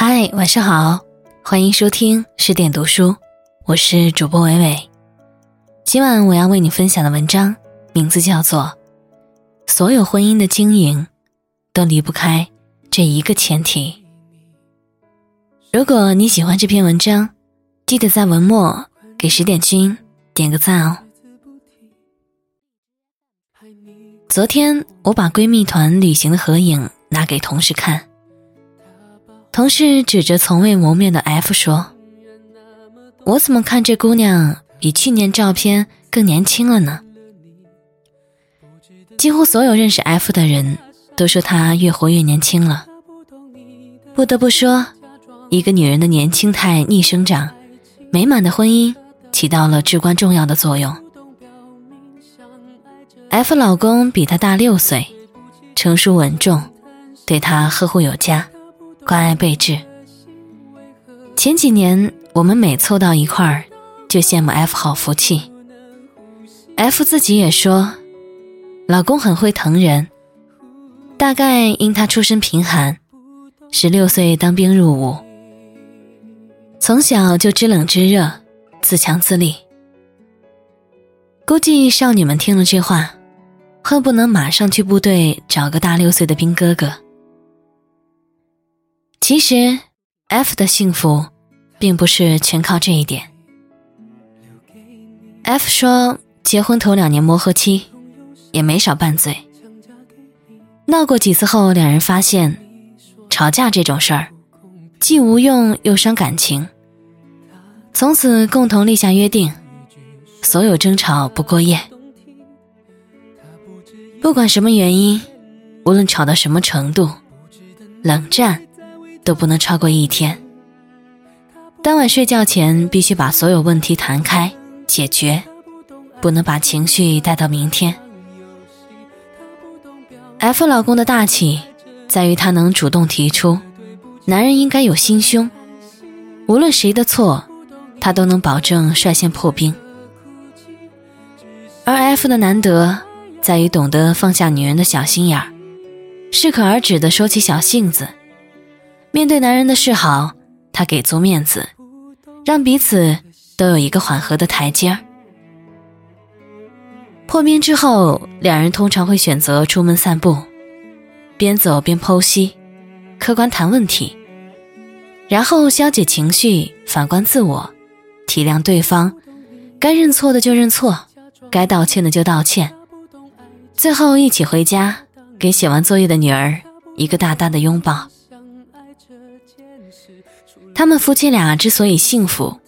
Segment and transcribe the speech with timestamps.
[0.00, 1.00] 嗨，晚上好，
[1.42, 3.16] 欢迎收听十点读书，
[3.64, 4.88] 我是主播伟伟。
[5.84, 7.56] 今晚我要为你分享的文章
[7.92, 8.60] 名字叫做
[9.66, 11.04] 《所有婚姻的经营
[11.72, 12.46] 都离不开
[12.92, 13.90] 这一个前提》。
[15.72, 17.30] 如果你喜欢这篇文章，
[17.84, 18.86] 记得在文末
[19.18, 19.98] 给十点君
[20.32, 20.98] 点个赞哦。
[24.28, 28.07] 昨天我把闺蜜团旅行的合影拿给同事看。
[29.50, 31.86] 同事指着从未谋面的 F 说
[33.24, 37.00] ：“我怎么看这姑娘比去年照片更年轻了呢？”
[39.18, 40.78] 几乎所有认识 F 的人
[41.16, 42.86] 都说她越活越年轻了。
[44.14, 44.86] 不得不说，
[45.50, 47.50] 一个女人的年轻态逆生长，
[48.12, 48.94] 美满的婚姻
[49.32, 50.96] 起到了至关重要的作用。
[53.30, 55.06] F 老公比她大六岁，
[55.74, 56.62] 成熟稳重，
[57.26, 58.48] 对她呵护有加。
[59.08, 59.78] 关爱备至。
[61.34, 63.64] 前几年，我们每凑到一块儿，
[64.06, 65.50] 就羡慕 F 好福气。
[66.76, 67.90] F 自己也说，
[68.86, 70.08] 老公很会疼人。
[71.16, 72.98] 大概因他出身贫寒，
[73.72, 75.16] 十六岁当兵入伍，
[76.78, 78.30] 从小就知冷知热，
[78.82, 79.54] 自强自立。
[81.46, 83.14] 估计少女们听了这话，
[83.82, 86.92] 恨不能马上去部队找个大六岁的兵哥哥。
[89.28, 89.78] 其实
[90.28, 91.26] ，F 的幸福，
[91.78, 93.24] 并不是全靠这一点。
[95.42, 97.82] F 说，结婚头两年磨合期，
[98.52, 99.36] 也没少拌嘴。
[100.86, 102.56] 闹过几次后，两人发现，
[103.28, 104.28] 吵架这种事儿，
[104.98, 106.66] 既无用又伤感情。
[107.92, 109.52] 从此共同立下约定，
[110.40, 111.78] 所有争吵不过夜。
[114.22, 115.20] 不管什么原因，
[115.84, 117.10] 无论吵到什么程度，
[118.02, 118.64] 冷战。
[119.24, 120.38] 都不能超过一天。
[121.82, 124.52] 当晚睡觉前必须把所有问题谈开
[124.86, 125.42] 解决，
[126.20, 127.94] 不能把情绪带到明天。
[130.38, 131.60] F 老公的大气
[132.08, 133.58] 在于他能主动提出，
[134.24, 135.50] 男人应该有心胸，
[136.46, 137.44] 无论谁的错，
[138.00, 139.74] 他都能保证率先破冰。
[141.84, 142.98] 而 F 的难得
[143.40, 145.52] 在于懂得放下女人的小心眼儿，
[146.30, 148.08] 适可而止的收起小性子。
[149.10, 150.32] 面对男人的示好，
[150.72, 151.68] 她给足面子，
[152.44, 153.16] 让彼此
[153.56, 154.98] 都有一个缓和的台阶儿。
[157.26, 160.36] 破冰之后，两人通常会选择出门散步，
[161.36, 162.54] 边走边剖析，
[163.18, 164.16] 客观谈问题，
[165.28, 167.70] 然后消解情绪，反观自我，
[168.26, 169.14] 体谅对方，
[169.78, 171.06] 该认错的就认错，
[171.50, 172.74] 该道歉的就道歉，
[173.74, 174.96] 最后一起回家，
[175.38, 176.58] 给写完作业的女儿
[176.96, 178.07] 一个大大的拥抱。
[180.78, 182.60] 他们夫妻俩之所以幸福，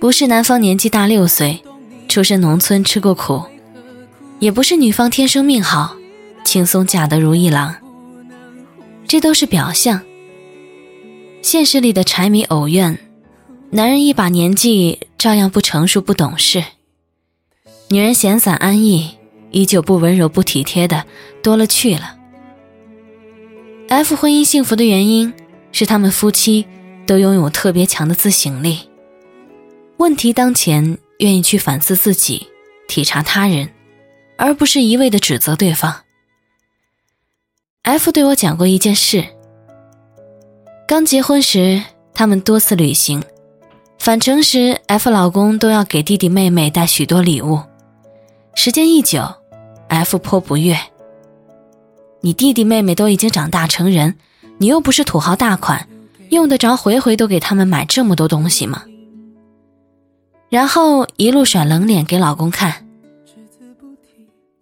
[0.00, 1.62] 不是男方年纪大六岁，
[2.08, 3.42] 出身农村吃过苦，
[4.38, 5.94] 也不是女方天生命好，
[6.46, 7.76] 轻松嫁得如意郎。
[9.06, 10.00] 这都是表象。
[11.42, 12.98] 现实里的柴米偶怨，
[13.68, 16.64] 男人一把年纪照样不成熟不懂事，
[17.88, 19.18] 女人闲散安逸，
[19.50, 21.04] 依旧不温柔不体贴的
[21.42, 22.16] 多了去了。
[23.88, 25.34] F 婚姻幸福的原因
[25.70, 26.64] 是他们夫妻。
[27.06, 28.88] 都拥有特别强的自省力，
[29.96, 32.48] 问题当前愿意去反思自己，
[32.88, 33.68] 体察他人，
[34.36, 36.02] 而不是一味的指责对方。
[37.82, 39.24] F 对我讲过一件事：
[40.86, 41.82] 刚结婚时，
[42.14, 43.22] 他们多次旅行，
[43.98, 47.60] 返程时，F 老公都要给弟弟妹妹带许多礼物。
[48.54, 49.22] 时间一久
[49.88, 50.78] ，F 颇不悦
[52.20, 54.16] ：“你弟弟妹妹都已经长大成人，
[54.58, 55.88] 你又不是土豪大款。”
[56.32, 58.84] 用得着回回都给他们买这么多东西吗？
[60.48, 62.86] 然后一路甩冷脸给老公看。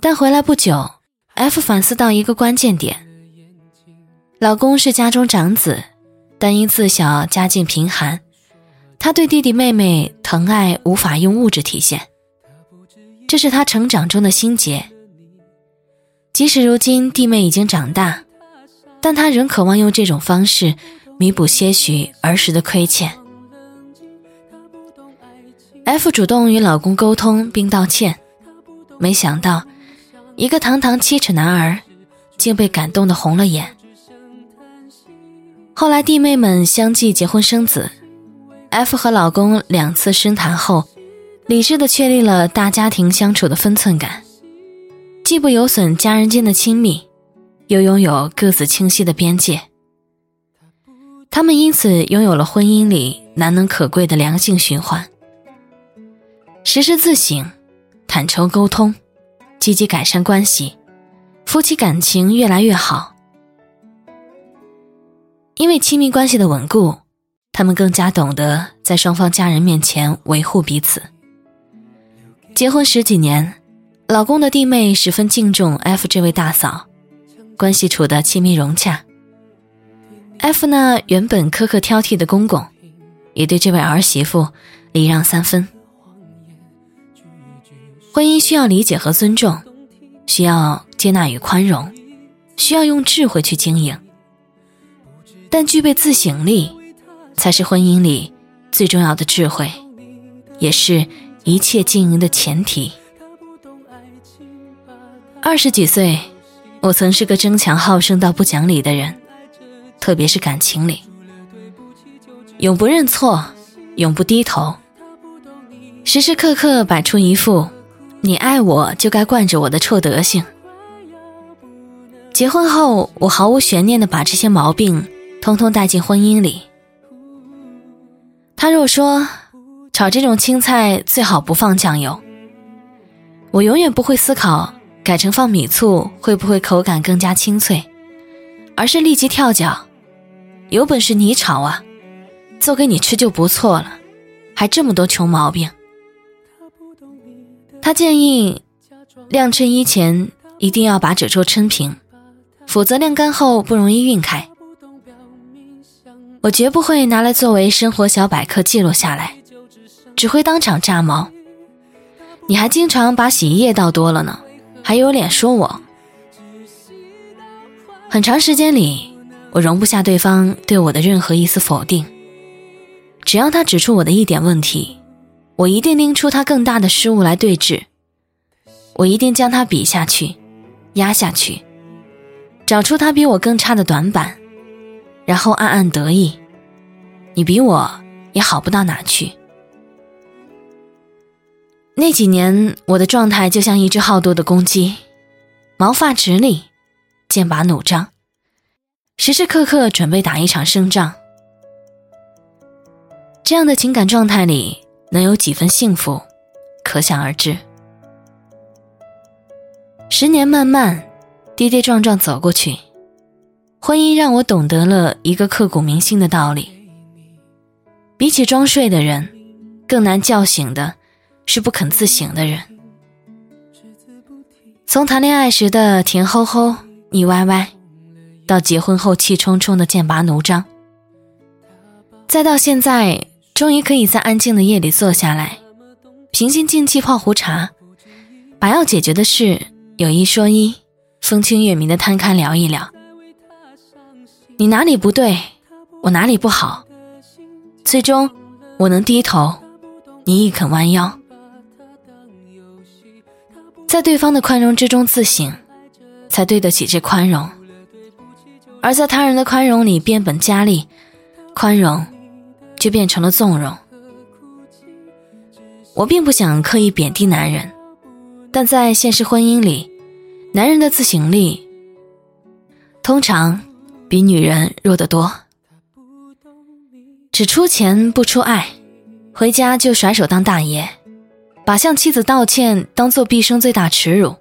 [0.01, 0.91] 但回来不久
[1.35, 3.07] ，F 反思到一个关键点：
[4.41, 5.81] 老公是家中长子，
[6.41, 8.19] 但因自小家境贫寒，
[8.99, 12.01] 他对弟弟妹妹疼爱无法用物质体现，
[13.29, 14.87] 这是他成长中的心结。
[16.33, 18.25] 即使如今弟妹已经长大，
[19.01, 20.75] 但他仍渴望用这种方式。
[21.21, 23.13] 弥补些许儿时的亏欠
[25.85, 28.19] ，F 主动与老公沟通并道歉，
[28.99, 29.63] 没想到
[30.37, 31.79] 一个堂堂七尺男儿
[32.39, 33.77] 竟被感动的红了眼。
[35.75, 37.91] 后来弟妹们相继结婚生子
[38.71, 40.89] ，F 和老公两次深谈后，
[41.47, 44.23] 理智的确立了大家庭相处的分寸感，
[45.23, 47.03] 既不有损家人间的亲密，
[47.67, 49.61] 又拥有各自清晰的边界。
[51.31, 55.09] 他们因此拥有了婚姻里难能可贵的良性循环。
[56.65, 57.49] 时时自省，
[58.09, 58.95] 坦诚沟通，
[59.61, 60.77] 积极改善关系，
[61.47, 63.15] 夫妻感情越来越好。
[65.57, 66.99] 因为亲密关系的稳固，
[67.53, 71.01] 他们更加懂得在双方家人面前维护彼此。
[72.55, 73.55] 结婚十几年，
[74.09, 76.87] 老公的弟妹十分敬重 F 这位大嫂，
[77.57, 79.05] 关系处得亲密融洽。
[80.41, 82.67] F 那原本苛刻挑剔的公公，
[83.35, 84.49] 也对这位儿媳妇
[84.93, 85.69] 礼让三分。
[88.13, 89.61] 婚姻需要理解和尊重，
[90.27, 91.93] 需要接纳与宽容，
[92.57, 93.97] 需要用智慧去经营。
[95.51, 96.71] 但具备自省力，
[97.35, 98.33] 才是婚姻里
[98.73, 99.71] 最重要的智慧，
[100.59, 101.07] 也是
[101.45, 102.93] 一切经营的前提。
[105.43, 106.19] 二十几岁，
[106.81, 109.20] 我曾是个争强好胜到不讲理的人，
[110.01, 111.03] 特别是感情里，
[112.59, 113.45] 永不认错，
[113.97, 114.75] 永不低头，
[116.05, 117.69] 时时刻刻摆出一副
[118.23, 120.43] 你爱我就该惯着我的臭德行。
[122.33, 125.07] 结婚后，我毫无悬念的把这些毛病。
[125.43, 126.61] 通通带进婚姻里。
[128.57, 129.27] 他若说
[129.91, 132.21] 炒这种青菜最好不放酱油，
[133.51, 137.83] 我永远不会思考改成放米醋会不会口感更加清脆，
[138.77, 139.87] 而是立即跳脚。
[140.71, 141.83] 有本事你炒啊，
[142.61, 143.99] 做给你吃就不错了，
[144.55, 145.69] 还这么多穷毛病。
[147.83, 148.63] 他建议
[149.29, 151.97] 晾衬衣前一定要把褶皱抻平，
[152.67, 154.49] 否则晾干后不容易熨开。
[156.43, 159.37] 我绝不会拿来作为生活小百科记录下来，
[160.15, 161.31] 只会当场炸毛。
[162.47, 164.39] 你还经常把洗衣液倒多了呢，
[164.85, 165.81] 还有脸说我？
[168.09, 169.10] 很长时间里，
[169.53, 172.05] 我容不下对方对我的任何一丝否定。
[173.23, 174.99] 只要他指出我的一点问题，
[175.57, 177.83] 我一定拎出他更大的失误来对峙。
[178.95, 180.37] 我一定将他比下去，
[180.95, 181.63] 压下去，
[182.67, 184.37] 找出他比我更差的短板。
[185.25, 186.39] 然后暗暗得意，
[187.35, 187.91] 你比我
[188.33, 189.33] 也好不到哪去。
[191.95, 194.97] 那几年，我的状态就像一只好斗的公鸡，
[195.77, 196.63] 毛发直立，
[197.29, 198.09] 剑拔弩张，
[199.23, 201.13] 时时刻刻准备打一场胜仗。
[203.45, 204.79] 这样的情感状态里，
[205.11, 206.23] 能有几分幸福，
[206.83, 207.55] 可想而知。
[210.09, 211.07] 十年漫漫，
[211.55, 212.79] 跌跌撞撞走过去。
[213.79, 216.71] 婚姻让我懂得了一个刻骨铭心的道理：
[218.17, 219.29] 比起装睡的人，
[219.87, 220.95] 更难叫醒的
[221.45, 222.59] 是不肯自省的人。
[224.87, 226.75] 从谈恋爱时的甜吼吼、
[227.11, 227.69] 腻歪歪，
[228.51, 230.65] 到结婚后气冲冲的剑拔弩张，
[232.27, 235.61] 再到现在终于可以在安静的夜里坐下来，
[236.33, 237.71] 平心静气泡壶茶，
[238.59, 239.69] 把要解决的事
[239.99, 240.75] 有一说一，
[241.21, 242.91] 风清月明的摊开聊一聊。
[244.57, 245.39] 你哪里不对，
[246.03, 246.85] 我哪里不好，
[247.85, 248.29] 最终
[248.79, 249.55] 我能低头，
[250.25, 251.21] 你亦肯弯腰，
[253.87, 255.53] 在对方的宽容之中自省，
[256.29, 257.49] 才对得起这宽容；
[258.83, 260.87] 而在他人的宽容里变本加厉，
[261.55, 262.05] 宽容
[262.77, 263.77] 就变成了纵容。
[265.95, 267.71] 我并不想刻意贬低男人，
[268.51, 269.91] 但在现实婚姻里，
[270.55, 271.69] 男人的自省力
[273.03, 273.61] 通常。
[274.09, 275.31] 比女人弱得多，
[277.31, 278.67] 只出钱不出爱，
[279.33, 280.89] 回家就甩手当大爷，
[281.65, 284.35] 把向妻子道歉当做毕生最大耻辱，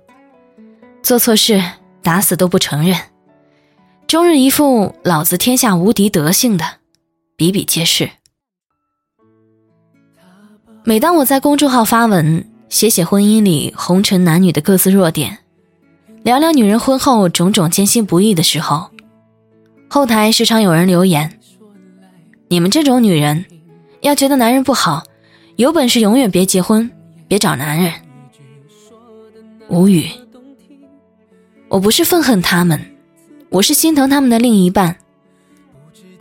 [1.04, 1.64] 做错事
[2.02, 2.98] 打死都不承认，
[4.10, 6.66] 终日一副老子天下无敌德性的，
[7.36, 8.10] 比比皆是。
[10.84, 15.38] 每当我在公众号发文，写写婚姻里红尘男女的各自弱点，
[16.24, 18.90] 聊聊女人婚后种种艰辛不易的时候。
[19.88, 21.40] 后台时常有人留言
[22.50, 23.46] ：“你们这种女人，
[24.02, 25.04] 要觉得男人不好，
[25.58, 26.90] 有本事永远别结婚，
[27.28, 27.94] 别找男人。”
[29.70, 30.10] 无语。
[31.68, 32.84] 我不是愤恨他们，
[33.52, 34.98] 我是心疼他们的另一半。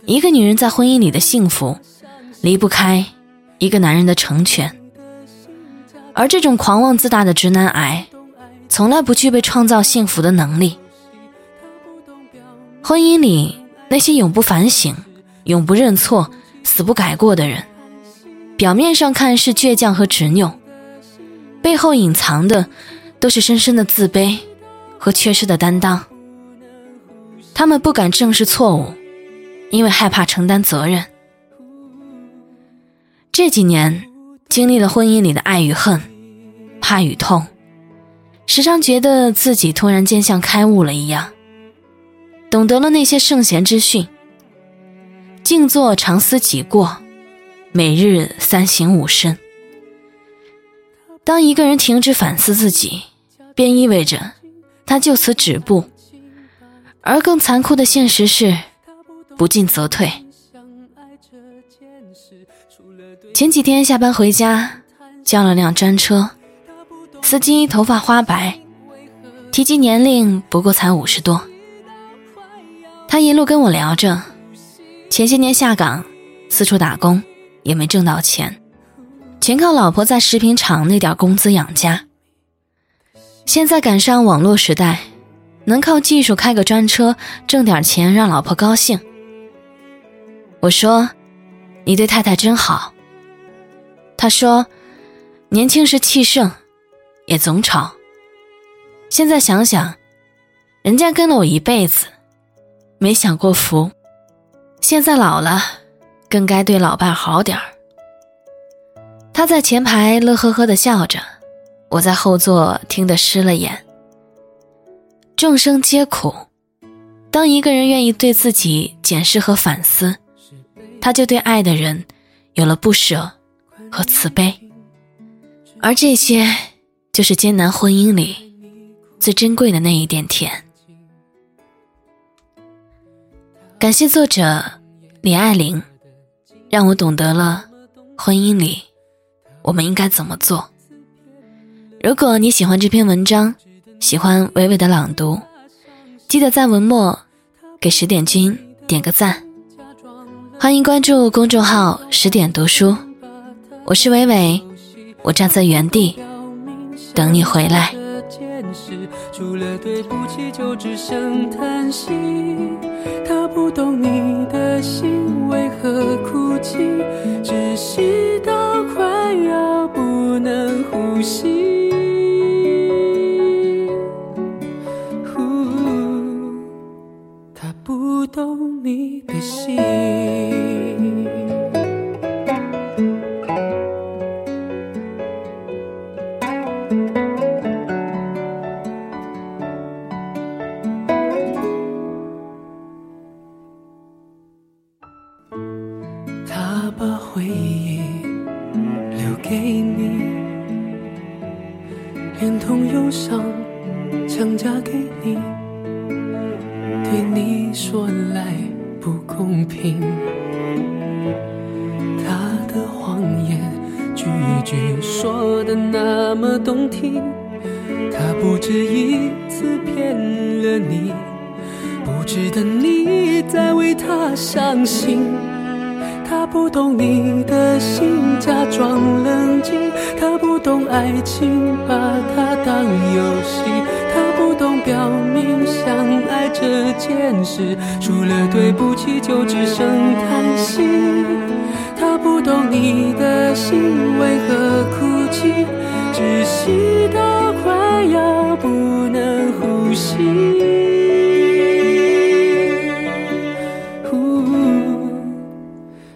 [0.05, 1.77] 一个女人在婚姻里的幸福，
[2.41, 3.05] 离不开
[3.59, 4.75] 一个男人的成全。
[6.13, 8.07] 而这种狂妄自大的直男癌，
[8.67, 10.79] 从来不具备创造幸福的能力。
[12.81, 13.55] 婚姻里
[13.89, 14.95] 那些永不反省、
[15.43, 16.31] 永不认错、
[16.63, 17.63] 死不改过的人，
[18.57, 20.57] 表面上看是倔强和执拗，
[21.61, 22.65] 背后隐藏的
[23.19, 24.39] 都是深深的自卑
[24.97, 26.03] 和缺失的担当。
[27.59, 28.93] 他们不敢正视错误，
[29.69, 31.03] 因为害怕承担责任。
[33.33, 34.05] 这几年
[34.47, 36.01] 经历了婚姻里的爱与恨、
[36.79, 37.45] 怕与痛，
[38.47, 41.33] 时常觉得自己突然间像开悟了一样，
[42.49, 44.07] 懂得了那些圣贤之训：
[45.43, 46.95] 静坐常思己过，
[47.73, 49.37] 每日三省吾身。
[51.25, 53.01] 当一个人停止反思自己，
[53.53, 54.31] 便意味着
[54.85, 55.83] 他就此止步。
[57.01, 58.57] 而更残酷的现实是，
[59.37, 60.11] 不进则退。
[63.33, 64.81] 前几天下班回家，
[65.23, 66.31] 叫了辆专车，
[67.21, 68.59] 司机头发花白，
[69.51, 71.41] 提及年龄不过才五十多。
[73.07, 74.21] 他一路跟我聊着，
[75.09, 76.03] 前些年下岗，
[76.49, 77.23] 四处打工，
[77.63, 78.61] 也没挣到钱，
[79.39, 82.05] 全靠老婆在食品厂那点工资养家。
[83.45, 84.99] 现在赶上网络时代。
[85.69, 88.99] 能靠技术开个专车挣点钱，让老婆高兴。
[90.61, 91.07] 我说
[91.85, 92.91] ：“你对太太真好。”
[94.17, 94.65] 他说
[95.49, 96.51] ：“年轻时气盛，
[97.27, 97.91] 也总吵。
[99.11, 99.93] 现在想想，
[100.81, 102.07] 人家跟了我一辈子，
[102.97, 103.91] 没享过福。
[104.81, 105.61] 现在老了，
[106.27, 107.63] 更该对老伴好点儿。”
[109.31, 111.19] 他在前排乐呵呵的笑着，
[111.89, 113.85] 我在后座听得湿了眼。
[115.39, 116.35] 众生皆苦，
[117.31, 120.13] 当一个人愿意对自己检视和反思，
[120.99, 122.03] 他就对爱的人
[122.55, 123.31] 有了不舍
[123.89, 124.53] 和慈悲，
[125.79, 126.45] 而这些
[127.13, 128.35] 就是艰难婚姻里
[129.17, 130.51] 最珍贵的那一点甜。
[133.79, 134.61] 感谢作者
[135.21, 135.81] 李爱玲，
[136.69, 137.63] 让我懂得了
[138.17, 138.81] 婚姻里
[139.61, 140.69] 我们应该怎么做。
[142.03, 143.55] 如果你喜欢这篇文章，
[143.99, 145.39] 喜欢娓娓的朗读，
[146.27, 147.19] 记得在文末
[147.81, 149.43] 给十点君点个赞。
[150.57, 152.95] 欢迎关注公众号“十点读书”，
[153.83, 154.61] 我是伟伟，
[155.21, 156.17] 我站在原地
[157.13, 157.93] 等你回来。
[159.33, 162.11] 除了对不起，就只剩叹息。
[163.27, 166.77] 他不懂你的心为何哭泣，
[167.43, 170.01] 窒息到快要不
[170.39, 171.68] 能呼吸。
[218.41, 221.13] 不止一次骗了你，
[222.05, 225.35] 不值得你再为他伤心。
[226.27, 229.91] 他不懂你的心，假装冷静。
[230.19, 231.95] 他不懂爱情，把
[232.35, 233.63] 它当游戏。
[234.13, 235.85] 他不懂表明相
[236.27, 240.83] 爱这件事，除了对不起，就只剩叹息。
[241.99, 243.79] 他不懂你的心
[244.19, 245.65] 为何哭泣，
[246.13, 247.19] 窒息到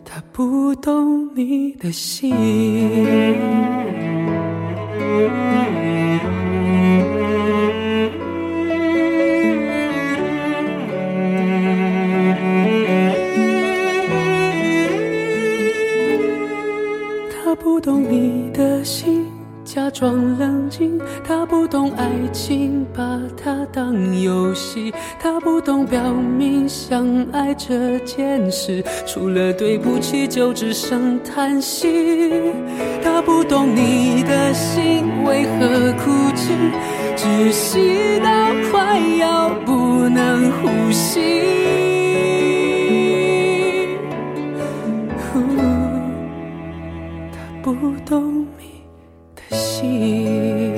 [0.03, 1.23] 他不懂。
[1.35, 2.31] 你的心，
[17.31, 19.32] 他不懂你的心。
[19.65, 32.51] 假装冷静，他不懂爱情，把它当游戏，他不懂表明相爱这件事，除了对不起，就只剩叹息。
[33.01, 36.53] 他不懂你的心为何哭泣，
[37.15, 41.21] 窒息到快要不能呼吸。
[47.63, 48.82] 他不懂你。
[49.53, 50.72] 心。